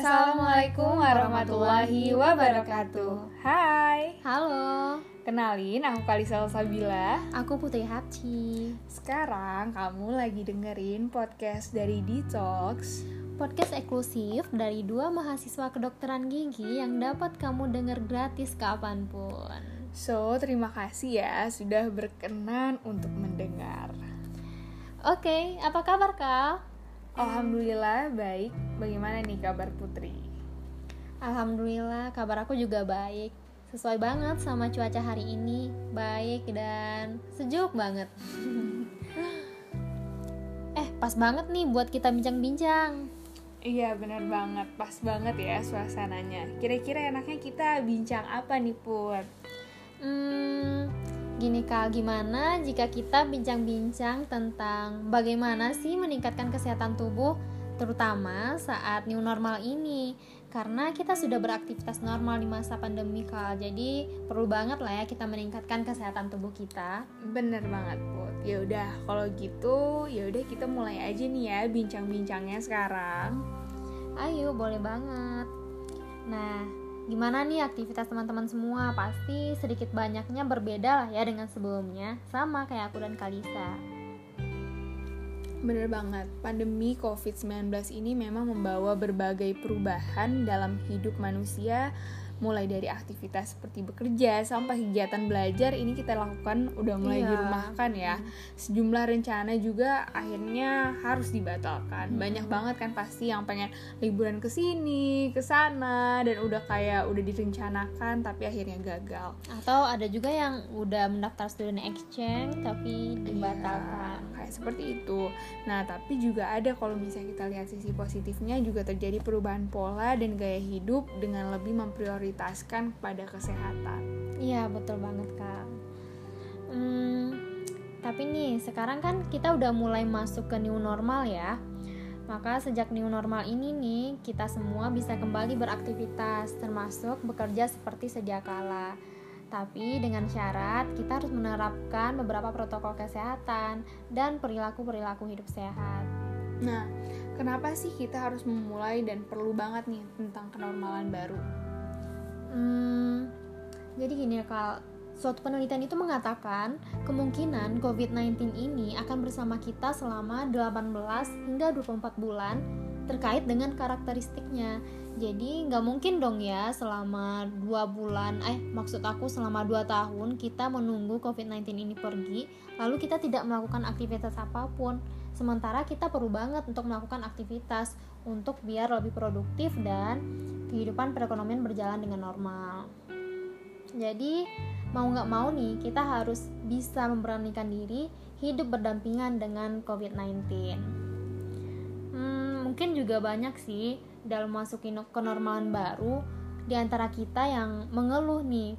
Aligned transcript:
Assalamualaikum 0.00 0.96
warahmatullahi 0.96 2.16
wabarakatuh 2.16 3.44
Hai 3.44 4.16
Halo, 4.24 4.96
Kenalin, 5.28 5.84
aku 5.84 6.00
Kalisa 6.08 6.40
Sabila 6.48 7.20
aku 7.36 7.60
Putri 7.60 7.84
Hapci. 7.84 8.72
Sekarang 8.88 9.76
kamu 9.76 10.16
lagi 10.16 10.40
dengerin 10.40 11.12
podcast 11.12 11.76
dari 11.76 12.00
Detox 12.00 13.04
Podcast 13.36 13.76
eksklusif 13.76 14.48
dari 14.48 14.80
dua 14.88 15.12
mahasiswa 15.12 15.68
kedokteran 15.68 16.32
gigi 16.32 16.80
yang 16.80 16.96
dapat 16.96 17.36
kamu 17.36 17.68
denger 17.68 18.00
gratis 18.08 18.56
kapan 18.56 19.04
pun. 19.04 19.60
So, 19.92 20.32
terima 20.40 20.72
kasih 20.72 21.20
ya 21.20 21.44
sudah 21.52 21.92
berkenan 21.92 22.80
untuk 22.88 23.12
mendengar 23.12 23.92
Oke, 25.04 25.60
apa 25.60 25.84
kabar 25.84 26.16
kak? 26.16 26.69
Alhamdulillah 27.18 28.14
baik 28.14 28.54
Bagaimana 28.80 29.20
nih 29.26 29.38
kabar 29.42 29.68
Putri? 29.76 30.14
Alhamdulillah, 31.20 32.16
kabar 32.16 32.48
aku 32.48 32.56
juga 32.56 32.80
baik. 32.80 33.28
Sesuai 33.68 34.00
banget 34.00 34.40
sama 34.40 34.72
cuaca 34.72 35.04
hari 35.04 35.36
ini, 35.36 35.68
baik 35.92 36.48
dan 36.48 37.20
sejuk 37.36 37.76
banget. 37.76 38.08
eh, 40.80 40.88
pas 40.96 41.12
banget 41.12 41.52
nih 41.52 41.68
buat 41.68 41.92
kita 41.92 42.08
bincang-bincang. 42.08 43.12
Iya 43.60 43.92
bener 44.00 44.24
banget, 44.32 44.64
pas 44.80 44.96
banget 45.04 45.36
ya 45.36 45.60
suasananya 45.60 46.48
Kira-kira 46.56 47.12
enaknya 47.12 47.36
kita 47.36 47.84
bincang 47.84 48.24
apa 48.24 48.56
nih 48.56 48.72
Put? 48.80 49.28
Hmm, 50.00 50.79
gini 51.40 51.64
kak, 51.64 51.96
gimana 51.96 52.60
jika 52.60 52.92
kita 52.92 53.24
bincang-bincang 53.24 54.28
tentang 54.28 55.08
bagaimana 55.08 55.72
sih 55.72 55.96
meningkatkan 55.96 56.52
kesehatan 56.52 57.00
tubuh, 57.00 57.40
terutama 57.80 58.60
saat 58.60 59.08
new 59.08 59.24
normal 59.24 59.56
ini? 59.64 60.20
Karena 60.52 60.92
kita 60.92 61.16
sudah 61.16 61.40
beraktivitas 61.40 62.04
normal 62.04 62.44
di 62.44 62.44
masa 62.44 62.76
pandemi 62.76 63.24
kak, 63.24 63.56
jadi 63.56 64.04
perlu 64.28 64.44
banget 64.44 64.84
lah 64.84 65.00
ya 65.00 65.04
kita 65.08 65.24
meningkatkan 65.24 65.80
kesehatan 65.88 66.28
tubuh 66.28 66.52
kita. 66.52 67.08
Bener 67.32 67.64
banget 67.64 67.96
Put 68.12 68.44
Ya 68.44 68.60
udah 68.60 68.88
kalau 69.08 69.24
gitu 69.40 70.04
ya 70.12 70.28
udah 70.28 70.44
kita 70.44 70.68
mulai 70.68 71.00
aja 71.08 71.24
nih 71.24 71.44
ya 71.48 71.60
bincang-bincangnya 71.72 72.60
sekarang 72.60 73.40
Ayo, 74.20 74.52
boleh 74.52 74.76
banget. 74.76 75.48
Nah, 76.28 76.68
gimana 77.10 77.42
nih 77.42 77.66
aktivitas 77.66 78.06
teman-teman 78.06 78.46
semua? 78.46 78.94
Pasti 78.94 79.58
sedikit 79.58 79.90
banyaknya 79.90 80.46
berbeda 80.46 80.90
lah 80.94 81.08
ya 81.10 81.26
dengan 81.26 81.50
sebelumnya, 81.50 82.14
sama 82.30 82.70
kayak 82.70 82.94
aku 82.94 83.02
dan 83.02 83.18
Kalisa. 83.18 83.74
Bener 85.60 85.90
banget, 85.90 86.30
pandemi 86.40 86.94
COVID-19 86.96 87.74
ini 87.92 88.14
memang 88.14 88.48
membawa 88.48 88.94
berbagai 88.96 89.58
perubahan 89.60 90.46
dalam 90.46 90.78
hidup 90.86 91.18
manusia 91.18 91.90
mulai 92.40 92.64
dari 92.64 92.88
aktivitas 92.88 93.54
seperti 93.54 93.84
bekerja 93.84 94.40
sampai 94.42 94.80
kegiatan 94.80 95.24
belajar 95.24 95.72
ini 95.72 95.92
kita 95.92 96.12
lakukan 96.12 96.72
udah 96.74 96.96
mulai 96.96 97.20
Iya. 97.20 97.28
dirumahkan 97.30 97.90
ya. 97.92 98.14
Sejumlah 98.56 99.04
rencana 99.06 99.52
juga 99.54 100.08
akhirnya 100.10 100.96
harus 100.98 101.30
dibatalkan. 101.30 102.16
Banyak 102.16 102.46
banget 102.46 102.76
kan 102.76 102.90
pasti 102.90 103.28
yang 103.28 103.44
pengen 103.44 103.68
liburan 103.98 104.40
ke 104.40 104.48
sini 104.48 105.30
ke 105.30 105.40
sana 105.40 106.20
dan 106.20 106.40
udah 106.40 106.64
kayak 106.64 107.06
udah 107.06 107.22
direncanakan 107.22 108.24
tapi 108.24 108.42
akhirnya 108.42 108.80
gagal. 108.80 109.36
Atau 109.52 109.84
ada 109.84 110.04
juga 110.04 110.28
yang 110.28 110.64
udah 110.72 111.06
mendaftar 111.06 111.46
student 111.46 111.78
exchange 111.78 112.56
tapi 112.60 113.20
dibatalkan. 113.20 113.60
Iya, 113.60 114.09
seperti 114.50 115.00
itu. 115.00 115.30
Nah, 115.64 115.86
tapi 115.86 116.18
juga 116.18 116.50
ada 116.52 116.74
kalau 116.74 116.98
misalnya 116.98 117.32
kita 117.32 117.44
lihat 117.48 117.66
sisi 117.70 117.90
positifnya 117.94 118.58
juga 118.60 118.84
terjadi 118.84 119.22
perubahan 119.22 119.70
pola 119.70 120.18
dan 120.18 120.36
gaya 120.36 120.58
hidup 120.58 121.08
dengan 121.22 121.54
lebih 121.54 121.74
memprioritaskan 121.78 122.98
pada 122.98 123.24
kesehatan. 123.30 124.34
Iya, 124.36 124.68
betul 124.68 124.98
banget, 124.98 125.30
Kak. 125.38 125.66
Hmm, 126.70 127.28
tapi 128.00 128.22
nih, 128.24 128.62
sekarang 128.62 129.04
kan 129.04 129.26
kita 129.28 129.52
udah 129.54 129.70
mulai 129.74 130.06
masuk 130.06 130.48
ke 130.48 130.56
new 130.56 130.76
normal 130.78 131.28
ya. 131.28 131.60
Maka 132.30 132.62
sejak 132.62 132.94
new 132.94 133.10
normal 133.10 133.42
ini 133.42 133.74
nih, 133.74 134.04
kita 134.22 134.46
semua 134.46 134.86
bisa 134.88 135.18
kembali 135.18 135.58
beraktivitas, 135.58 136.54
termasuk 136.62 137.18
bekerja 137.26 137.66
seperti 137.66 138.06
sedia 138.06 138.38
kala. 138.38 138.94
Tapi 139.50 139.98
dengan 139.98 140.30
syarat 140.30 140.86
kita 140.94 141.18
harus 141.18 141.30
menerapkan 141.34 142.14
beberapa 142.14 142.54
protokol 142.54 142.94
kesehatan 142.94 143.82
dan 144.14 144.38
perilaku-perilaku 144.38 145.26
hidup 145.26 145.50
sehat. 145.50 146.06
Nah, 146.62 146.86
kenapa 147.34 147.74
sih 147.74 147.90
kita 147.98 148.30
harus 148.30 148.46
memulai 148.46 149.02
dan 149.02 149.26
perlu 149.26 149.50
banget 149.50 149.90
nih 149.90 150.04
tentang 150.14 150.54
kenormalan 150.54 151.10
baru? 151.10 151.40
Hmm, 152.54 153.26
jadi 153.98 154.12
gini 154.14 154.38
ya 154.38 154.46
Kak, 154.46 154.86
suatu 155.18 155.42
penelitian 155.42 155.82
itu 155.82 155.98
mengatakan 155.98 156.78
kemungkinan 157.04 157.82
COVID-19 157.82 158.54
ini 158.54 158.94
akan 159.02 159.26
bersama 159.26 159.58
kita 159.58 159.90
selama 159.90 160.46
18 160.46 160.94
hingga 161.50 161.74
24 161.74 162.22
bulan 162.22 162.56
terkait 163.10 163.42
dengan 163.42 163.74
karakteristiknya. 163.74 164.78
Jadi 165.18 165.66
nggak 165.66 165.82
mungkin 165.82 166.22
dong 166.22 166.38
ya 166.38 166.70
selama 166.70 167.50
dua 167.50 167.90
bulan, 167.90 168.38
eh 168.46 168.62
maksud 168.70 169.02
aku 169.02 169.26
selama 169.26 169.66
2 169.66 169.82
tahun 169.90 170.38
kita 170.38 170.70
menunggu 170.70 171.18
COVID-19 171.18 171.66
ini 171.74 171.94
pergi, 171.98 172.46
lalu 172.78 172.94
kita 173.02 173.18
tidak 173.18 173.42
melakukan 173.42 173.82
aktivitas 173.82 174.38
apa 174.38 174.70
pun. 174.78 175.02
Sementara 175.34 175.82
kita 175.82 176.06
perlu 176.08 176.30
banget 176.30 176.62
untuk 176.70 176.86
melakukan 176.86 177.26
aktivitas 177.26 177.98
untuk 178.22 178.62
biar 178.62 178.86
lebih 178.94 179.10
produktif 179.10 179.74
dan 179.82 180.22
kehidupan 180.70 181.10
perekonomian 181.10 181.66
berjalan 181.66 181.98
dengan 181.98 182.30
normal. 182.30 182.86
Jadi 183.90 184.46
mau 184.94 185.10
nggak 185.10 185.26
mau 185.26 185.50
nih 185.50 185.82
kita 185.82 186.02
harus 186.06 186.46
bisa 186.70 187.10
memberanikan 187.10 187.66
diri 187.66 188.06
hidup 188.38 188.70
berdampingan 188.70 189.42
dengan 189.42 189.82
COVID-19. 189.82 191.09
Hmm, 192.10 192.66
mungkin 192.66 192.98
juga 192.98 193.22
banyak 193.22 193.54
sih 193.62 194.02
dalam 194.26 194.50
masukin 194.52 194.98
kenormalan 195.14 195.70
baru 195.70 196.22
di 196.66 196.74
antara 196.76 197.08
kita 197.10 197.46
yang 197.46 197.90
mengeluh 197.94 198.42
nih. 198.42 198.74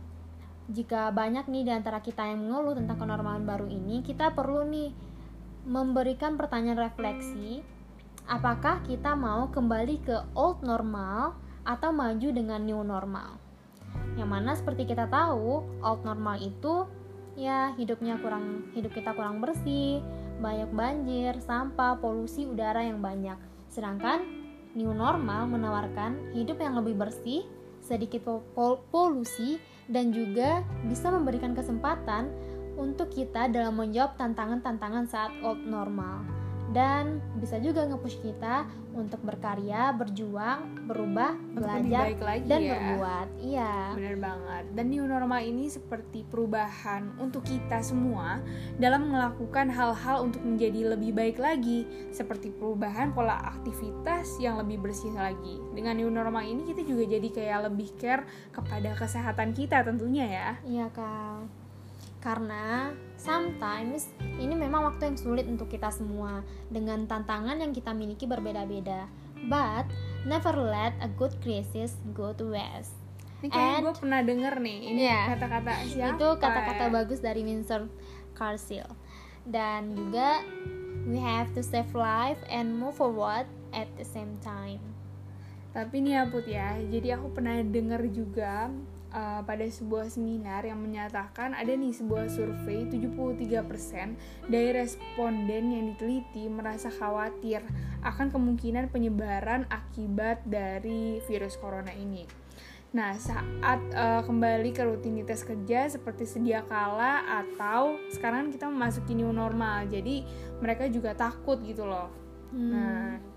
Jika 0.72 1.12
banyak 1.12 1.52
nih 1.52 1.64
di 1.68 1.72
antara 1.72 2.00
kita 2.00 2.28
yang 2.28 2.48
mengeluh 2.48 2.80
tentang 2.80 2.96
kenormalan 3.00 3.44
baru 3.44 3.68
ini, 3.68 4.00
kita 4.04 4.32
perlu 4.32 4.64
nih 4.68 4.92
memberikan 5.68 6.40
pertanyaan 6.40 6.90
refleksi 6.90 7.62
apakah 8.30 8.82
kita 8.86 9.14
mau 9.18 9.50
kembali 9.50 9.96
ke 10.02 10.18
old 10.38 10.64
normal 10.64 11.36
atau 11.68 11.92
maju 11.94 12.30
dengan 12.32 12.62
new 12.64 12.82
normal. 12.82 13.38
Yang 14.16 14.30
mana 14.30 14.52
seperti 14.56 14.88
kita 14.88 15.12
tahu, 15.12 15.64
old 15.84 16.02
normal 16.08 16.40
itu 16.40 16.88
ya 17.36 17.72
hidupnya 17.76 18.20
kurang 18.20 18.72
hidup 18.76 18.92
kita 18.92 19.16
kurang 19.16 19.40
bersih, 19.40 20.04
banyak 20.42 20.74
banjir, 20.74 21.38
sampah, 21.46 22.02
polusi 22.02 22.50
udara 22.50 22.82
yang 22.82 23.00
banyak. 23.00 23.38
Sedangkan 23.70 24.26
new 24.74 24.92
normal 24.92 25.46
menawarkan 25.48 26.34
hidup 26.34 26.58
yang 26.58 26.76
lebih 26.82 26.98
bersih, 26.98 27.46
sedikit 27.80 28.26
po- 28.26 28.46
pol- 28.58 28.82
polusi 28.90 29.62
dan 29.88 30.10
juga 30.10 30.66
bisa 30.90 31.14
memberikan 31.14 31.54
kesempatan 31.54 32.34
untuk 32.76 33.14
kita 33.14 33.48
dalam 33.54 33.78
menjawab 33.78 34.18
tantangan-tantangan 34.18 35.06
saat 35.06 35.32
old 35.46 35.62
normal 35.62 36.41
dan 36.72 37.20
bisa 37.38 37.60
juga 37.60 37.84
nge-push 37.88 38.24
kita 38.24 38.68
untuk 38.92 39.24
berkarya, 39.24 39.96
berjuang, 39.96 40.88
berubah, 40.88 41.36
belajar 41.56 42.12
lagi 42.20 42.48
dan 42.48 42.60
ya. 42.60 42.72
berbuat. 42.76 43.28
Iya. 43.40 43.74
Bener 43.96 44.18
banget. 44.20 44.64
Dan 44.76 44.86
new 44.92 45.06
normal 45.08 45.42
ini 45.44 45.72
seperti 45.72 46.28
perubahan 46.28 47.16
untuk 47.20 47.48
kita 47.48 47.80
semua 47.84 48.44
dalam 48.80 49.12
melakukan 49.12 49.72
hal-hal 49.72 50.28
untuk 50.28 50.44
menjadi 50.44 50.96
lebih 50.96 51.16
baik 51.16 51.40
lagi, 51.40 51.88
seperti 52.12 52.52
perubahan 52.52 53.16
pola 53.16 53.40
aktivitas 53.56 54.40
yang 54.44 54.60
lebih 54.60 54.84
bersih 54.84 55.12
lagi. 55.16 55.60
Dengan 55.72 56.00
new 56.00 56.12
normal 56.12 56.44
ini 56.44 56.68
kita 56.68 56.84
juga 56.84 57.08
jadi 57.08 57.28
kayak 57.32 57.60
lebih 57.72 57.90
care 57.96 58.28
kepada 58.52 58.92
kesehatan 58.96 59.56
kita 59.56 59.84
tentunya 59.88 60.26
ya. 60.28 60.50
Iya, 60.68 60.86
Kak. 60.92 61.61
Karena 62.22 62.94
sometimes 63.18 64.14
ini 64.22 64.54
memang 64.54 64.86
waktu 64.86 65.10
yang 65.10 65.18
sulit 65.18 65.50
untuk 65.50 65.74
kita 65.74 65.90
semua 65.90 66.46
dengan 66.70 67.10
tantangan 67.10 67.58
yang 67.58 67.74
kita 67.74 67.92
miliki 67.98 68.30
berbeda-beda. 68.30 69.10
But 69.50 69.90
never 70.30 70.54
let 70.54 70.94
a 71.02 71.10
good 71.18 71.34
crisis 71.42 71.98
go 72.14 72.30
to 72.38 72.54
waste. 72.54 72.94
Ini 73.42 73.50
kayaknya 73.50 73.74
And- 73.82 73.86
gue 73.90 73.96
pernah 73.98 74.22
denger 74.22 74.54
nih, 74.62 74.80
ini 74.94 75.04
kata-kata 75.10 75.72
siapa? 75.90 76.14
Itu 76.14 76.28
kata-kata 76.38 76.94
bagus 76.94 77.26
dari 77.26 77.42
Winston 77.42 77.90
Churchill. 78.38 78.86
Dan 79.42 79.98
juga 79.98 80.46
we 81.10 81.18
have 81.18 81.50
to 81.58 81.66
save 81.66 81.90
life 81.98 82.38
and 82.54 82.78
move 82.78 82.94
forward 83.02 83.50
at 83.74 83.90
the 83.98 84.06
same 84.06 84.38
time. 84.46 84.78
Tapi 85.74 86.06
nih 86.06 86.22
ya 86.22 86.24
Put 86.30 86.46
ya, 86.46 86.78
jadi 86.78 87.18
aku 87.18 87.34
pernah 87.34 87.58
denger 87.66 88.14
juga 88.14 88.70
uh, 89.14 89.42
pada 89.46 89.64
sebuah 89.68 90.10
seminar 90.10 90.66
yang 90.66 90.80
menyatakan 90.80 91.54
ada 91.54 91.72
nih 91.72 91.94
sebuah 91.94 92.32
survei 92.32 92.88
73% 92.90 94.50
dari 94.50 94.70
responden 94.76 95.64
yang 95.72 95.84
diteliti 95.94 96.48
merasa 96.48 96.90
khawatir 96.90 97.64
akan 98.02 98.34
kemungkinan 98.34 98.90
penyebaran 98.90 99.68
akibat 99.70 100.42
dari 100.48 101.22
virus 101.28 101.56
corona 101.60 101.94
ini. 101.94 102.26
Nah, 102.92 103.16
saat 103.16 103.80
uh, 103.96 104.20
kembali 104.28 104.76
ke 104.76 104.84
rutinitas 104.84 105.48
kerja 105.48 105.88
seperti 105.88 106.28
sedia 106.28 106.60
kala 106.68 107.24
atau 107.24 107.96
sekarang 108.12 108.52
kita 108.52 108.68
memasuki 108.68 109.16
new 109.16 109.32
normal, 109.32 109.88
jadi 109.88 110.28
mereka 110.60 110.92
juga 110.92 111.16
takut 111.16 111.64
gitu 111.64 111.88
loh. 111.88 112.12
Hmm. 112.52 112.68
Nah, 112.68 113.31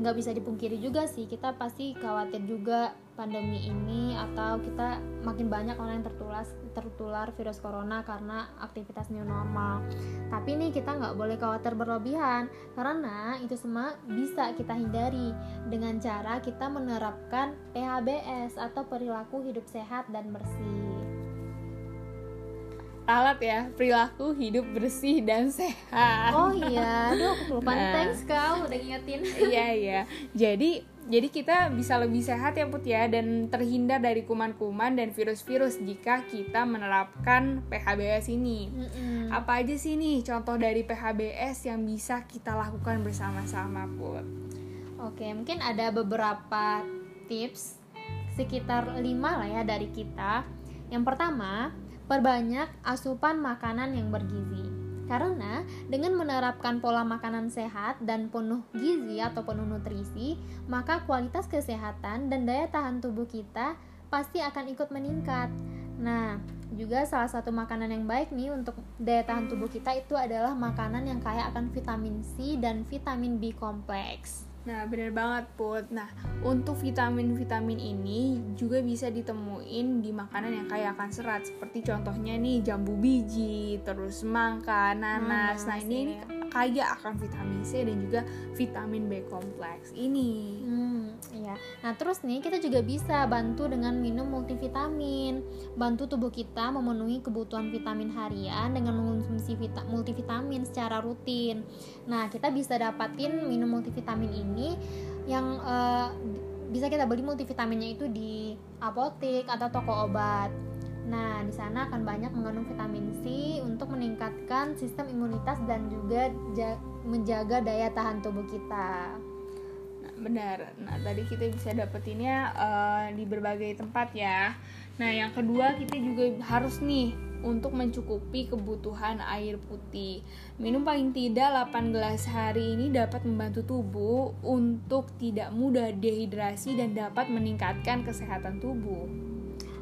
nggak 0.00 0.16
bisa 0.16 0.32
dipungkiri 0.32 0.80
juga 0.80 1.04
sih. 1.04 1.28
Kita 1.28 1.54
pasti 1.54 1.92
khawatir 1.92 2.42
juga 2.48 2.96
pandemi 3.20 3.68
ini 3.68 4.16
atau 4.16 4.56
kita 4.64 4.96
makin 5.28 5.52
banyak 5.52 5.76
orang 5.76 6.00
yang 6.00 6.06
tertular 6.08 6.44
tertular 6.72 7.28
virus 7.36 7.60
corona 7.60 8.00
karena 8.00 8.48
aktivitas 8.64 9.12
new 9.12 9.22
normal. 9.22 9.84
Tapi 10.32 10.56
nih 10.56 10.72
kita 10.72 10.96
nggak 10.96 11.14
boleh 11.20 11.36
khawatir 11.36 11.76
berlebihan 11.76 12.48
karena 12.72 13.36
itu 13.44 13.54
semua 13.60 13.92
bisa 14.08 14.56
kita 14.56 14.72
hindari 14.72 15.36
dengan 15.68 16.00
cara 16.00 16.40
kita 16.40 16.72
menerapkan 16.72 17.52
PHBS 17.76 18.56
atau 18.56 18.88
perilaku 18.88 19.44
hidup 19.44 19.68
sehat 19.68 20.08
dan 20.08 20.32
bersih 20.32 20.89
alat 23.10 23.38
ya 23.42 23.58
perilaku 23.74 24.30
hidup 24.38 24.66
bersih 24.70 25.18
dan 25.26 25.50
sehat 25.50 26.30
oh 26.30 26.54
iya 26.54 27.10
aduh 27.10 27.34
aku 27.34 27.58
lupa 27.58 27.72
nah, 27.74 27.90
thanks 27.90 28.22
kau 28.22 28.66
udah 28.66 28.78
ngingetin 28.78 29.20
iya 29.50 29.66
iya 29.74 30.00
jadi 30.30 30.86
jadi 31.10 31.26
kita 31.26 31.74
bisa 31.74 31.98
lebih 31.98 32.22
sehat 32.22 32.54
ya 32.54 32.70
Put 32.70 32.86
ya 32.86 33.10
dan 33.10 33.50
terhindar 33.50 33.98
dari 33.98 34.22
kuman-kuman 34.22 34.94
dan 34.94 35.10
virus-virus 35.10 35.82
jika 35.82 36.22
kita 36.30 36.62
menerapkan 36.62 37.66
PHBS 37.66 38.30
ini. 38.30 38.70
Mm-mm. 38.70 39.26
Apa 39.34 39.58
aja 39.58 39.74
sih 39.74 39.98
nih 39.98 40.22
contoh 40.22 40.54
dari 40.54 40.86
PHBS 40.86 41.66
yang 41.66 41.82
bisa 41.82 42.22
kita 42.30 42.54
lakukan 42.54 43.02
bersama-sama 43.02 43.90
Put? 43.98 44.22
Oke, 45.02 45.26
mungkin 45.34 45.58
ada 45.58 45.90
beberapa 45.90 46.86
tips 47.26 47.80
sekitar 48.38 49.02
lima 49.02 49.34
lah 49.34 49.48
ya 49.50 49.62
dari 49.66 49.90
kita. 49.90 50.46
Yang 50.94 51.04
pertama, 51.10 51.74
Perbanyak 52.10 52.66
asupan 52.82 53.38
makanan 53.38 53.94
yang 53.94 54.10
bergizi. 54.10 54.66
Karena 55.06 55.62
dengan 55.86 56.18
menerapkan 56.18 56.82
pola 56.82 57.06
makanan 57.06 57.54
sehat 57.54 58.02
dan 58.02 58.26
penuh 58.34 58.66
gizi 58.74 59.22
atau 59.22 59.46
penuh 59.46 59.62
nutrisi, 59.62 60.34
maka 60.66 61.06
kualitas 61.06 61.46
kesehatan 61.46 62.26
dan 62.26 62.50
daya 62.50 62.66
tahan 62.66 62.98
tubuh 62.98 63.30
kita 63.30 63.78
pasti 64.10 64.42
akan 64.42 64.74
ikut 64.74 64.90
meningkat. 64.90 65.54
Nah, 66.02 66.42
juga 66.74 67.06
salah 67.06 67.30
satu 67.30 67.54
makanan 67.54 67.94
yang 67.94 68.10
baik 68.10 68.34
nih 68.34 68.50
untuk 68.50 68.74
daya 68.98 69.22
tahan 69.22 69.46
tubuh 69.46 69.70
kita 69.70 69.94
itu 69.94 70.18
adalah 70.18 70.50
makanan 70.50 71.06
yang 71.06 71.22
kaya 71.22 71.46
akan 71.54 71.70
vitamin 71.70 72.26
C 72.26 72.58
dan 72.58 72.82
vitamin 72.90 73.38
B 73.38 73.54
kompleks. 73.54 74.49
Nah, 74.68 74.84
bener 74.84 75.08
banget 75.08 75.48
Put. 75.56 75.88
Nah, 75.88 76.08
untuk 76.44 76.76
vitamin-vitamin 76.80 77.80
ini 77.80 78.20
juga 78.56 78.84
bisa 78.84 79.08
ditemuin 79.08 80.04
di 80.04 80.10
makanan 80.12 80.52
yang 80.52 80.68
kaya 80.68 80.92
akan 80.92 81.08
serat 81.08 81.48
seperti 81.48 81.80
contohnya 81.88 82.36
nih 82.36 82.60
jambu 82.60 82.92
biji, 83.00 83.80
terus 83.80 84.20
semangka, 84.20 84.92
nanas. 84.92 85.64
Nah, 85.64 85.76
nah 85.76 85.78
ini, 85.80 86.12
ini 86.12 86.39
kaya 86.50 86.98
akan 86.98 87.16
vitamin 87.16 87.62
C 87.62 87.86
dan 87.86 87.96
juga 88.02 88.20
vitamin 88.58 89.06
B 89.06 89.24
kompleks 89.30 89.94
ini. 89.94 90.60
Hmm, 90.66 91.14
iya. 91.32 91.54
Nah, 91.86 91.92
terus 91.94 92.20
nih 92.26 92.42
kita 92.42 92.58
juga 92.58 92.82
bisa 92.82 93.24
bantu 93.30 93.70
dengan 93.70 93.96
minum 93.96 94.26
multivitamin. 94.28 95.40
Bantu 95.78 96.10
tubuh 96.10 96.34
kita 96.34 96.74
memenuhi 96.74 97.22
kebutuhan 97.22 97.70
vitamin 97.70 98.10
harian 98.12 98.74
dengan 98.74 98.98
mengonsumsi 98.98 99.54
multivitamin 99.88 100.66
secara 100.66 100.98
rutin. 101.00 101.62
Nah, 102.10 102.26
kita 102.28 102.50
bisa 102.50 102.76
dapatin 102.76 103.46
minum 103.46 103.70
multivitamin 103.70 104.32
ini 104.34 104.68
yang 105.30 105.62
uh, 105.62 106.10
bisa 106.70 106.86
kita 106.86 107.06
beli 107.06 107.26
multivitaminnya 107.26 107.98
itu 107.98 108.06
di 108.06 108.54
apotek 108.78 109.46
atau 109.50 109.68
toko 109.70 110.06
obat. 110.06 110.69
Nah, 111.10 111.42
di 111.42 111.50
sana 111.50 111.90
akan 111.90 112.06
banyak 112.06 112.30
mengandung 112.30 112.70
vitamin 112.70 113.10
C 113.20 113.58
untuk 113.66 113.90
meningkatkan 113.90 114.78
sistem 114.78 115.10
imunitas 115.10 115.58
dan 115.66 115.90
juga 115.90 116.30
menjaga 117.02 117.58
daya 117.58 117.90
tahan 117.90 118.22
tubuh 118.22 118.46
kita. 118.46 119.18
Nah, 120.06 120.14
benar. 120.22 120.70
Nah, 120.78 120.94
tadi 121.02 121.26
kita 121.26 121.50
bisa 121.50 121.74
dapetinnya 121.74 122.54
uh, 122.54 123.06
di 123.10 123.26
berbagai 123.26 123.82
tempat 123.82 124.14
ya. 124.14 124.54
Nah, 125.02 125.10
yang 125.10 125.34
kedua 125.34 125.74
kita 125.82 125.98
juga 125.98 126.30
harus 126.46 126.78
nih 126.78 127.10
untuk 127.42 127.72
mencukupi 127.72 128.46
kebutuhan 128.52 129.18
air 129.24 129.58
putih. 129.66 130.22
Minum 130.60 130.86
paling 130.86 131.10
tidak 131.10 131.72
8 131.72 131.90
gelas 131.90 132.28
hari 132.28 132.78
ini 132.78 132.92
dapat 132.92 133.24
membantu 133.24 133.64
tubuh 133.64 134.36
untuk 134.44 135.10
tidak 135.16 135.50
mudah 135.50 135.90
dehidrasi 135.90 136.76
dan 136.78 136.94
dapat 136.94 137.32
meningkatkan 137.32 138.04
kesehatan 138.04 138.60
tubuh. 138.60 139.29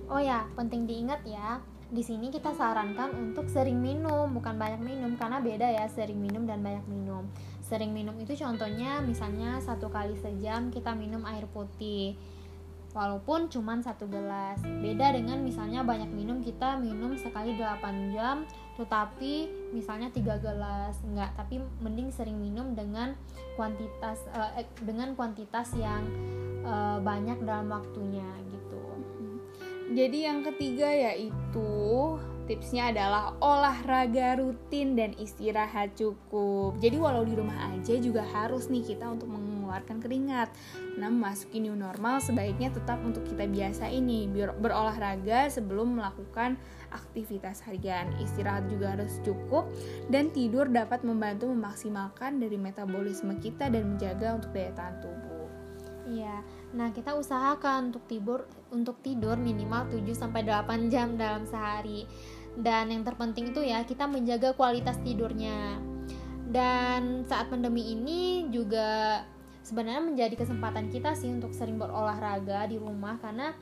Oh 0.09 0.21
ya, 0.21 0.49
penting 0.57 0.89
diingat 0.89 1.21
ya. 1.29 1.61
Di 1.89 2.05
sini 2.05 2.29
kita 2.29 2.53
sarankan 2.53 3.13
untuk 3.17 3.49
sering 3.49 3.81
minum, 3.81 4.29
bukan 4.33 4.57
banyak 4.57 4.81
minum 4.81 5.17
karena 5.17 5.41
beda 5.41 5.69
ya 5.69 5.85
sering 5.89 6.21
minum 6.21 6.45
dan 6.45 6.61
banyak 6.61 6.85
minum. 6.89 7.29
Sering 7.65 7.93
minum 7.93 8.17
itu 8.21 8.33
contohnya 8.37 9.05
misalnya 9.05 9.61
satu 9.61 9.93
kali 9.93 10.17
sejam 10.21 10.73
kita 10.73 10.97
minum 10.97 11.25
air 11.29 11.45
putih 11.49 12.17
walaupun 12.97 13.53
cuma 13.53 13.77
satu 13.85 14.09
gelas 14.09 14.59
beda 14.65 15.13
dengan 15.13 15.45
misalnya 15.45 15.85
banyak 15.85 16.09
minum 16.09 16.41
kita 16.41 16.81
minum 16.81 17.13
sekali 17.21 17.55
8 17.55 18.17
jam 18.17 18.49
tetapi 18.81 19.47
misalnya 19.77 20.09
tiga 20.09 20.41
gelas 20.41 20.97
enggak 21.05 21.37
tapi 21.37 21.61
mending 21.85 22.09
sering 22.09 22.41
minum 22.41 22.73
dengan 22.73 23.13
kuantitas 23.61 24.25
uh, 24.33 24.57
dengan 24.81 25.13
kuantitas 25.13 25.77
yang 25.77 26.01
uh, 26.65 26.97
banyak 27.05 27.37
dalam 27.45 27.69
waktunya 27.69 28.27
gitu 28.49 28.88
jadi 29.93 30.33
yang 30.33 30.45
ketiga 30.45 30.89
yaitu 30.93 31.69
tipsnya 32.49 32.89
adalah 32.89 33.37
olahraga 33.45 34.41
rutin 34.41 34.97
dan 34.97 35.13
istirahat 35.21 35.93
cukup. 35.93 36.81
Jadi 36.81 36.97
walau 36.97 37.21
di 37.21 37.37
rumah 37.37 37.77
aja 37.77 38.01
juga 38.01 38.25
harus 38.25 38.73
nih 38.73 38.81
kita 38.89 39.05
untuk 39.05 39.29
mengeluarkan 39.29 40.01
keringat. 40.01 40.49
Nah, 40.97 41.13
memasuki 41.13 41.61
new 41.61 41.77
normal 41.77 42.25
sebaiknya 42.25 42.73
tetap 42.73 42.97
untuk 43.05 43.29
kita 43.29 43.45
biasa 43.45 43.93
ini 43.93 44.25
berolahraga 44.33 45.53
sebelum 45.53 46.01
melakukan 46.01 46.57
aktivitas 46.89 47.61
harian. 47.69 48.17
Istirahat 48.17 48.73
juga 48.73 48.97
harus 48.97 49.21
cukup 49.21 49.69
dan 50.09 50.33
tidur 50.33 50.73
dapat 50.73 51.05
membantu 51.05 51.53
memaksimalkan 51.53 52.41
dari 52.41 52.57
metabolisme 52.57 53.37
kita 53.45 53.69
dan 53.69 53.93
menjaga 53.93 54.41
untuk 54.41 54.57
daya 54.57 54.73
tahan 54.73 54.97
tubuh. 55.05 55.29
Iya. 56.09 56.41
Nah, 56.77 56.93
kita 56.93 57.17
usahakan 57.17 57.93
untuk 57.93 58.05
tidur 58.05 58.45
untuk 58.69 59.01
tidur 59.01 59.41
minimal 59.41 59.89
7 59.89 60.05
sampai 60.13 60.45
8 60.45 60.93
jam 60.93 61.17
dalam 61.17 61.49
sehari. 61.49 62.05
Dan 62.59 62.93
yang 62.93 63.07
terpenting 63.07 63.55
itu 63.55 63.65
ya 63.65 63.87
kita 63.87 64.05
menjaga 64.05 64.53
kualitas 64.53 65.01
tidurnya. 65.01 65.81
Dan 66.49 67.25
saat 67.29 67.49
pandemi 67.49 67.93
ini 67.93 68.49
juga 68.53 69.23
sebenarnya 69.65 70.01
menjadi 70.01 70.35
kesempatan 70.37 70.89
kita 70.89 71.13
sih 71.13 71.29
untuk 71.29 71.53
sering 71.53 71.77
berolahraga 71.77 72.65
di 72.69 72.81
rumah 72.81 73.21
karena 73.21 73.53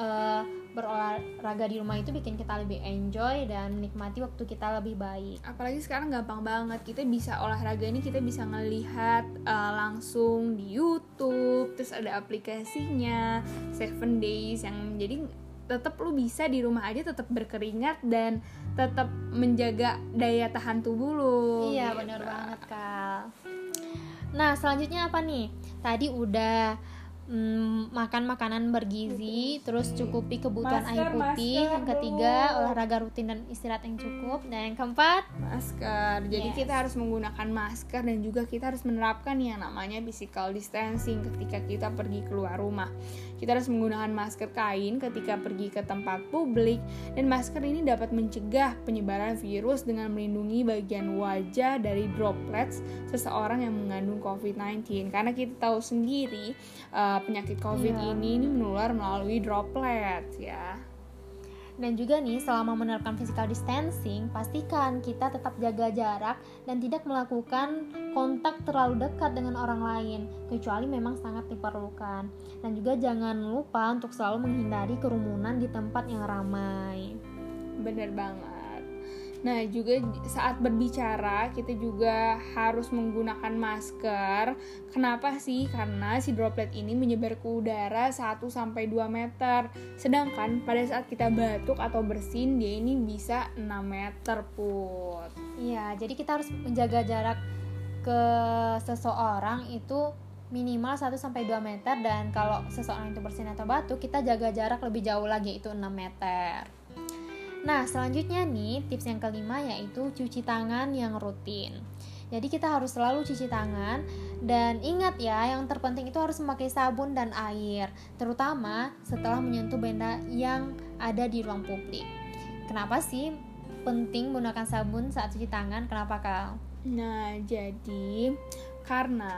uh, 0.00 0.42
berolahraga 0.70 1.66
di 1.66 1.82
rumah 1.82 1.98
itu 1.98 2.14
bikin 2.14 2.38
kita 2.38 2.62
lebih 2.62 2.78
enjoy 2.80 3.44
dan 3.50 3.74
menikmati 3.76 4.22
waktu 4.22 4.42
kita 4.46 4.80
lebih 4.80 4.96
baik. 4.96 5.42
Apalagi 5.42 5.82
sekarang 5.82 6.14
gampang 6.14 6.40
banget 6.46 6.80
kita 6.86 7.02
bisa 7.04 7.42
olahraga 7.42 7.84
ini 7.84 8.00
kita 8.00 8.22
bisa 8.22 8.46
ngelihat 8.46 9.26
uh, 9.44 9.72
langsung 9.76 10.56
di 10.56 10.78
YouTube, 10.78 11.74
terus 11.74 11.90
ada 11.90 12.16
aplikasinya 12.16 13.42
Seven 13.74 14.22
Days 14.22 14.62
yang 14.62 14.96
jadi 14.96 15.26
tetap 15.70 16.02
lu 16.02 16.10
bisa 16.10 16.50
di 16.50 16.66
rumah 16.66 16.82
aja 16.90 17.14
tetap 17.14 17.30
berkeringat 17.30 18.02
dan 18.02 18.42
tetap 18.74 19.06
menjaga 19.30 20.02
daya 20.10 20.50
tahan 20.50 20.82
tubuh 20.82 21.14
lu. 21.14 21.38
Iya, 21.70 21.94
gitu. 21.94 21.98
benar 22.02 22.20
banget, 22.26 22.60
Kal. 22.66 23.18
Nah, 24.34 24.54
selanjutnya 24.58 25.06
apa 25.06 25.22
nih? 25.22 25.46
Tadi 25.78 26.06
udah 26.10 26.74
mm, 27.30 27.94
makan 27.94 28.26
makanan 28.26 28.74
bergizi, 28.74 29.62
terus 29.62 29.94
cukupi 29.94 30.42
kebutuhan 30.42 30.82
masker, 30.82 30.98
air 30.98 31.08
putih. 31.14 31.56
Masker, 31.62 31.70
yang 31.70 31.86
ketiga, 31.86 32.34
bro. 32.34 32.58
olahraga 32.66 32.96
rutin 33.06 33.26
dan 33.30 33.38
istirahat 33.46 33.86
yang 33.86 33.96
cukup. 33.96 34.42
Dan 34.50 34.74
yang 34.74 34.76
keempat, 34.76 35.22
masker. 35.38 36.26
Jadi 36.26 36.48
yes. 36.50 36.56
kita 36.58 36.72
harus 36.84 36.94
menggunakan 36.98 37.48
masker 37.48 38.02
dan 38.02 38.18
juga 38.20 38.42
kita 38.44 38.74
harus 38.74 38.82
menerapkan 38.82 39.38
yang 39.38 39.62
namanya 39.62 40.02
physical 40.02 40.50
distancing 40.50 41.22
ketika 41.22 41.62
kita 41.64 41.88
pergi 41.94 42.26
keluar 42.26 42.58
rumah. 42.58 42.90
Kita 43.38 43.56
harus 43.56 43.70
menggunakan 43.70 44.10
masker 44.10 44.50
kain 44.52 44.98
ketika 44.98 45.38
pergi 45.38 45.72
ke 45.72 45.80
tempat 45.86 46.26
publik 46.28 46.82
dan 47.14 47.30
masker 47.30 47.62
ini 47.62 47.86
dapat 47.86 48.12
mencegah 48.12 48.76
penyebaran 48.84 49.38
virus 49.38 49.86
dengan 49.86 50.12
melindungi 50.12 50.66
bagian 50.66 51.16
wajah 51.16 51.80
dari 51.80 52.10
droplets 52.18 52.82
seseorang 53.08 53.64
yang 53.64 53.72
mengandung 53.72 54.20
COVID-19. 54.20 55.08
Karena 55.08 55.32
kita 55.32 55.56
tahu 55.56 55.78
sendiri 55.80 56.52
uh, 56.92 57.19
penyakit 57.24 57.56
COVID 57.60 57.94
Iya. 57.96 58.12
ini 58.16 58.28
ini 58.40 58.46
menular 58.48 58.90
melalui 58.92 59.38
droplet 59.38 60.26
ya. 60.36 60.80
Dan 61.80 61.96
juga 61.96 62.20
nih, 62.20 62.36
selama 62.44 62.76
menerapkan 62.76 63.16
physical 63.16 63.48
distancing, 63.48 64.28
pastikan 64.36 65.00
kita 65.00 65.32
tetap 65.32 65.56
jaga 65.56 65.88
jarak 65.88 66.36
dan 66.68 66.76
tidak 66.76 67.08
melakukan 67.08 67.88
kontak 68.12 68.60
terlalu 68.68 69.08
dekat 69.08 69.32
dengan 69.32 69.56
orang 69.56 69.80
lain, 69.80 70.20
kecuali 70.52 70.84
memang 70.84 71.16
sangat 71.24 71.48
diperlukan. 71.48 72.28
Dan 72.60 72.70
juga 72.76 73.00
jangan 73.00 73.32
lupa 73.40 73.96
untuk 73.96 74.12
selalu 74.12 74.44
menghindari 74.44 75.00
kerumunan 75.00 75.56
di 75.56 75.72
tempat 75.72 76.04
yang 76.04 76.28
ramai. 76.28 77.16
Bener 77.80 78.12
banget. 78.12 78.49
Nah, 79.40 79.64
juga 79.72 79.96
saat 80.28 80.60
berbicara 80.60 81.48
kita 81.56 81.72
juga 81.80 82.36
harus 82.52 82.92
menggunakan 82.92 83.52
masker. 83.56 84.52
Kenapa 84.92 85.40
sih? 85.40 85.64
Karena 85.72 86.20
si 86.20 86.36
droplet 86.36 86.68
ini 86.76 86.92
menyebar 86.92 87.40
ke 87.40 87.48
udara 87.48 88.12
1 88.12 88.44
sampai 88.52 88.84
2 88.84 89.08
meter. 89.08 89.72
Sedangkan 89.96 90.60
pada 90.68 90.84
saat 90.84 91.08
kita 91.08 91.32
batuk 91.32 91.80
atau 91.80 92.04
bersin 92.04 92.60
dia 92.60 92.76
ini 92.76 93.00
bisa 93.00 93.48
6 93.56 93.64
meter 93.80 94.44
put. 94.52 95.32
Iya, 95.56 95.96
jadi 95.96 96.12
kita 96.12 96.40
harus 96.40 96.48
menjaga 96.52 97.00
jarak 97.04 97.38
ke 98.00 98.20
seseorang 98.84 99.68
itu 99.72 100.12
minimal 100.50 100.98
1 100.98 101.14
sampai 101.16 101.46
2 101.46 101.62
meter 101.62 101.96
dan 102.02 102.28
kalau 102.34 102.66
seseorang 102.68 103.14
itu 103.14 103.22
bersin 103.22 103.48
atau 103.48 103.64
batuk, 103.64 104.02
kita 104.02 104.20
jaga 104.20 104.50
jarak 104.50 104.82
lebih 104.82 105.00
jauh 105.06 105.24
lagi 105.24 105.62
itu 105.62 105.70
6 105.70 105.80
meter. 105.88 106.79
Nah, 107.60 107.84
selanjutnya 107.84 108.48
nih, 108.48 108.80
tips 108.88 109.04
yang 109.04 109.20
kelima 109.20 109.60
yaitu 109.60 110.08
cuci 110.16 110.40
tangan 110.40 110.96
yang 110.96 111.20
rutin. 111.20 111.76
Jadi 112.30 112.46
kita 112.46 112.70
harus 112.70 112.94
selalu 112.94 113.26
cuci 113.26 113.50
tangan 113.50 114.06
dan 114.40 114.78
ingat 114.80 115.18
ya, 115.18 115.50
yang 115.50 115.66
terpenting 115.66 116.06
itu 116.08 116.16
harus 116.16 116.38
memakai 116.38 116.70
sabun 116.70 117.10
dan 117.10 117.34
air, 117.34 117.90
terutama 118.16 118.94
setelah 119.02 119.42
menyentuh 119.42 119.76
benda 119.76 120.22
yang 120.30 120.78
ada 121.02 121.26
di 121.26 121.42
ruang 121.42 121.66
publik. 121.66 122.06
Kenapa 122.70 123.02
sih 123.02 123.34
penting 123.82 124.30
menggunakan 124.30 124.62
sabun 124.62 125.10
saat 125.10 125.34
cuci 125.34 125.50
tangan? 125.50 125.90
Kenapa 125.90 126.22
Kal? 126.22 126.46
Nah, 126.86 127.34
jadi 127.44 128.30
karena 128.86 129.36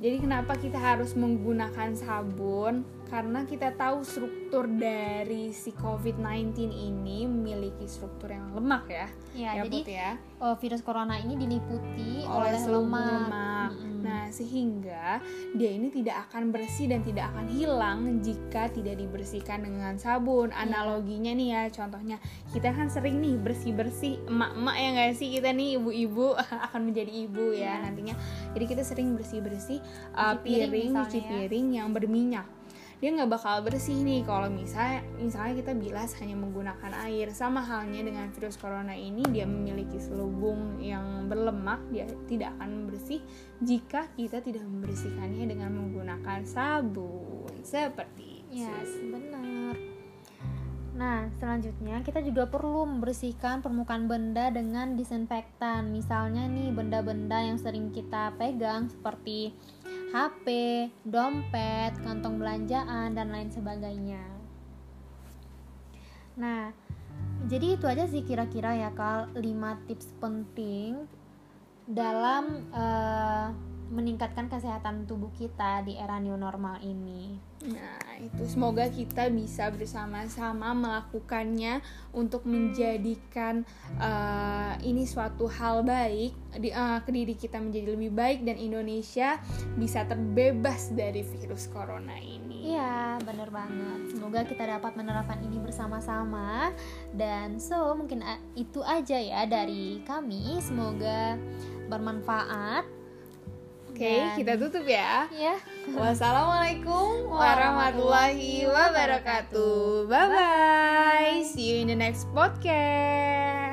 jadi 0.00 0.16
kenapa 0.24 0.56
kita 0.56 0.80
harus 0.80 1.12
menggunakan 1.12 1.92
sabun? 1.92 2.88
Karena 3.04 3.44
kita 3.44 3.70
tahu 3.74 4.02
struktur 4.02 4.66
dari 4.66 5.52
si 5.52 5.70
COVID-19 5.70 6.56
ini 6.68 7.28
memiliki 7.28 7.84
struktur 7.84 8.32
yang 8.32 8.50
lemak 8.52 8.84
ya. 8.88 9.06
Ya, 9.34 9.50
jadi 9.62 9.78
Put, 9.82 9.90
ya. 9.90 10.10
oh, 10.40 10.54
virus 10.58 10.82
corona 10.82 11.18
ini 11.18 11.34
diliputi 11.34 12.22
oleh 12.24 12.54
oleh, 12.54 12.58
seluruh 12.58 12.86
lemak. 12.86 13.06
lemak. 13.26 13.70
Mm-mm. 13.74 13.92
Nah, 14.04 14.24
sehingga 14.30 15.18
dia 15.56 15.70
ini 15.72 15.88
tidak 15.90 16.28
akan 16.28 16.52
bersih 16.52 16.86
dan 16.86 17.00
tidak 17.02 17.32
akan 17.32 17.46
hilang 17.48 17.98
jika 18.20 18.68
tidak 18.70 18.94
dibersihkan 18.96 19.64
dengan 19.64 19.96
sabun. 19.96 20.50
Iya. 20.50 20.64
Analoginya 20.66 21.32
nih 21.34 21.48
ya, 21.50 21.62
contohnya 21.72 22.16
kita 22.52 22.70
kan 22.70 22.86
sering 22.86 23.18
nih 23.18 23.34
bersih-bersih 23.36 24.22
emak-emak 24.28 24.76
ya 24.76 24.88
nggak 24.92 25.12
sih 25.14 25.28
kita 25.32 25.50
nih 25.50 25.80
ibu-ibu 25.80 26.36
akan 26.70 26.80
menjadi 26.84 27.12
ibu 27.26 27.52
ya 27.52 27.62
Iya. 27.64 27.82
nantinya. 27.90 28.14
Jadi 28.54 28.64
kita 28.68 28.82
sering 28.84 29.16
bersih-bersih 29.16 29.78
uh, 30.14 30.36
Cuci 30.36 30.42
piring 30.44 30.70
piring, 30.70 30.90
cuci 30.94 31.18
ya. 31.18 31.26
piring 31.26 31.66
yang 31.74 31.88
berminyak 31.90 32.46
dia 33.04 33.12
nggak 33.12 33.36
bakal 33.36 33.60
bersih 33.60 34.00
nih 34.00 34.24
kalau 34.24 34.48
misalnya 34.48 35.04
misalnya 35.20 35.60
kita 35.60 35.76
bilas 35.76 36.16
hanya 36.24 36.40
menggunakan 36.40 37.04
air 37.04 37.28
sama 37.36 37.60
halnya 37.60 38.00
dengan 38.00 38.32
virus 38.32 38.56
corona 38.56 38.96
ini 38.96 39.20
dia 39.28 39.44
memiliki 39.44 40.00
selubung 40.00 40.80
yang 40.80 41.28
berlemak 41.28 41.84
dia 41.92 42.08
tidak 42.24 42.56
akan 42.56 42.88
bersih 42.88 43.20
jika 43.60 44.08
kita 44.16 44.40
tidak 44.40 44.64
membersihkannya 44.64 45.52
dengan 45.52 45.84
menggunakan 45.84 46.48
sabun 46.48 47.52
seperti 47.60 48.48
itu. 48.48 48.64
Yes, 48.64 48.88
benar. 49.12 49.93
Nah, 50.94 51.26
selanjutnya 51.42 52.06
kita 52.06 52.22
juga 52.22 52.46
perlu 52.46 52.86
membersihkan 52.86 53.66
permukaan 53.66 54.06
benda 54.06 54.46
dengan 54.54 54.94
disinfektan. 54.94 55.90
Misalnya 55.90 56.46
nih 56.46 56.70
benda-benda 56.70 57.42
yang 57.42 57.58
sering 57.58 57.90
kita 57.90 58.30
pegang 58.38 58.86
seperti 58.86 59.50
HP, 60.14 60.46
dompet, 61.02 61.98
kantong 62.06 62.38
belanjaan 62.38 63.10
dan 63.18 63.34
lain 63.34 63.50
sebagainya. 63.50 64.22
Nah, 66.38 66.70
jadi 67.50 67.74
itu 67.74 67.90
aja 67.90 68.06
sih 68.06 68.22
kira-kira 68.22 68.78
ya 68.78 68.94
Kal 68.94 69.34
5 69.34 69.86
tips 69.90 70.14
penting 70.22 71.10
dalam 71.90 72.70
eh, 72.70 73.48
meningkatkan 73.94 74.50
kesehatan 74.50 75.06
tubuh 75.06 75.30
kita 75.38 75.86
di 75.86 75.94
era 75.94 76.18
new 76.18 76.34
normal 76.34 76.82
ini. 76.82 77.38
Nah, 77.64 78.20
itu 78.20 78.44
semoga 78.44 78.84
kita 78.92 79.32
bisa 79.32 79.72
bersama-sama 79.72 80.76
melakukannya 80.76 81.80
untuk 82.12 82.44
menjadikan 82.44 83.64
uh, 83.96 84.76
ini 84.84 85.08
suatu 85.08 85.48
hal 85.48 85.80
baik 85.80 86.36
di, 86.60 86.68
uh, 86.74 87.00
ke 87.00 87.10
diri 87.14 87.32
kita 87.38 87.56
menjadi 87.62 87.96
lebih 87.96 88.12
baik 88.12 88.44
dan 88.44 88.60
Indonesia 88.60 89.40
bisa 89.80 90.04
terbebas 90.04 90.92
dari 90.92 91.24
virus 91.24 91.72
corona 91.72 92.20
ini. 92.20 92.76
Iya, 92.76 93.16
bener 93.24 93.48
banget. 93.48 94.12
Semoga 94.12 94.44
kita 94.44 94.68
dapat 94.68 94.92
menerapkan 94.98 95.40
ini 95.40 95.56
bersama-sama. 95.62 96.68
Dan 97.16 97.56
so, 97.56 97.96
mungkin 97.96 98.20
a- 98.20 98.42
itu 98.58 98.84
aja 98.84 99.16
ya 99.16 99.48
dari 99.48 100.04
kami. 100.04 100.60
Semoga 100.60 101.40
bermanfaat. 101.88 103.03
Oke, 103.94 104.10
Dan- 104.10 104.34
kita 104.34 104.58
tutup 104.58 104.82
ya. 104.90 105.30
Ya. 105.30 105.54
Wassalamualaikum 105.94 107.30
warahmatullahi 107.30 108.66
wabarakatuh. 108.66 110.10
Bye 110.10 110.28
bye. 110.34 111.38
See 111.46 111.70
you 111.70 111.86
in 111.86 111.94
the 111.94 111.94
next 111.94 112.26
podcast. 112.34 113.63